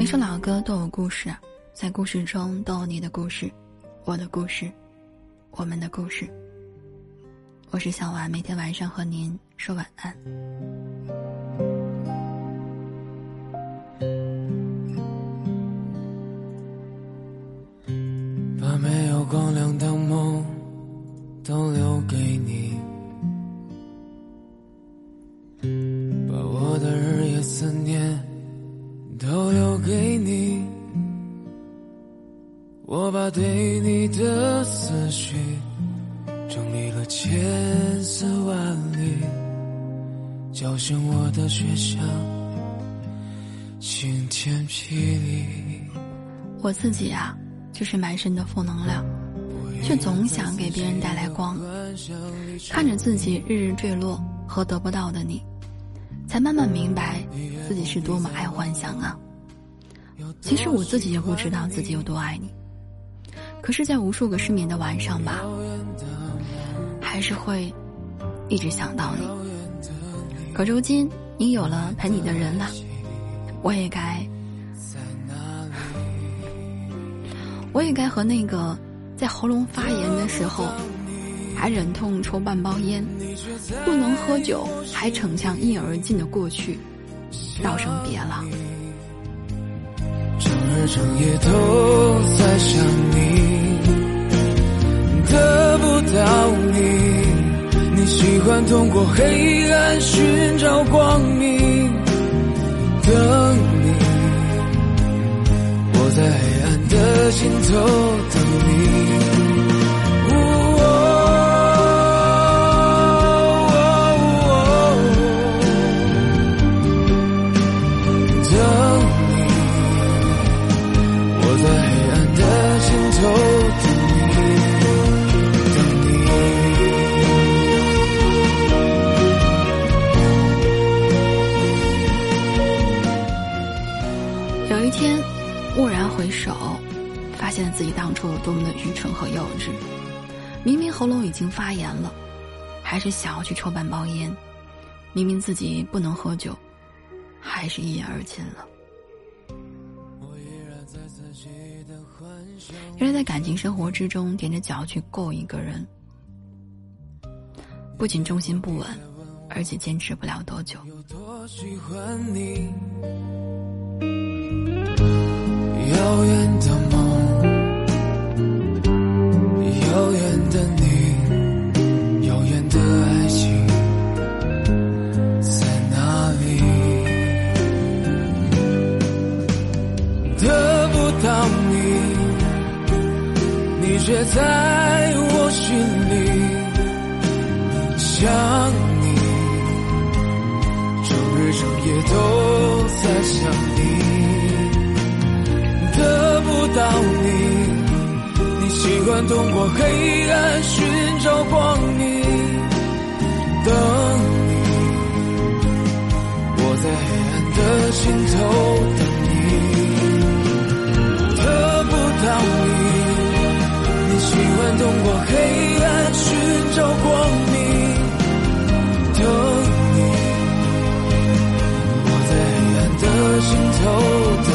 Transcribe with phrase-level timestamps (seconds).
[0.00, 1.28] 每首老歌都有故事，
[1.74, 3.52] 在故事中都有你的故事，
[4.06, 4.72] 我的故事，
[5.50, 6.26] 我们的故事。
[7.70, 10.16] 我是小婉，每天晚上和您说晚安。
[18.58, 20.42] 把没有光亮的梦
[21.44, 22.74] 都留给你，
[26.26, 28.18] 把我的日夜思念
[32.90, 35.36] 我把对你的思绪。
[36.48, 39.16] 整理了千丝万缕，
[40.52, 42.00] 叫醒我的学校，
[43.78, 45.46] 晴天霹雳。
[46.60, 47.38] 我自己啊，
[47.72, 49.04] 就是满身的负能量，
[49.84, 51.56] 却总想给别人带来光。
[52.70, 55.40] 看着自己日日坠落和得不到的你，
[56.26, 57.24] 才慢慢明白
[57.68, 59.16] 自己是多么爱幻想啊。
[60.40, 62.52] 其实我自己也不知道自己有多爱你，
[63.70, 65.42] 可是，在无数个失眠的晚上吧。
[67.00, 67.72] 还是会
[68.48, 69.24] 一直想到你，
[70.52, 72.66] 可如今你有了陪你的人了，
[73.62, 74.26] 我也该，
[77.72, 78.76] 我也该和那个
[79.16, 80.64] 在喉咙发炎的时候
[81.54, 83.06] 还忍痛抽半包烟、
[83.84, 86.76] 不能喝酒还逞强一饮而尽的过去
[87.62, 88.44] 道声别了。
[90.40, 91.50] 整日整夜都
[92.36, 93.09] 在想你
[98.20, 101.90] 喜欢通过黑暗寻找光明。
[103.02, 103.14] 等
[103.82, 103.94] 你，
[105.94, 106.94] 我在黑暗的
[107.32, 107.72] 尽头
[137.72, 139.70] 自己当初有多么的愚蠢和幼稚，
[140.62, 142.12] 明明喉咙已经发炎了，
[142.82, 144.30] 还是想要去抽半包烟；
[145.14, 146.54] 明明自己不能喝酒，
[147.40, 148.66] 还是一饮而尽了。
[152.98, 155.86] 原来在感情生活之中，踮着脚去够一个人，
[157.96, 158.86] 不仅重心不稳，
[159.48, 160.78] 而且坚持不了多久。
[160.80, 160.94] 遥
[183.92, 184.38] 你却在
[185.16, 185.66] 我心
[186.10, 186.14] 里。
[187.98, 188.30] 想
[189.00, 189.04] 你，
[191.08, 192.14] 整日整夜都
[193.02, 193.34] 在想
[193.74, 193.78] 你。
[195.98, 195.98] 得
[196.42, 196.78] 不到
[197.24, 197.26] 你。
[198.60, 199.78] 你习惯通过黑
[200.30, 200.86] 暗寻
[201.24, 201.58] 找光
[201.98, 202.06] 明，
[203.64, 203.68] 等
[204.46, 204.52] 你，
[206.58, 207.58] 我在黑暗的
[207.90, 208.38] 尽头
[214.90, 215.32] 通过黑
[215.84, 216.26] 暗寻
[216.74, 217.06] 找光
[217.52, 217.58] 明
[219.14, 219.22] 等
[219.94, 219.98] 你
[222.06, 223.04] 我在黑暗的
[223.46, 223.82] 尽头
[224.46, 224.50] 等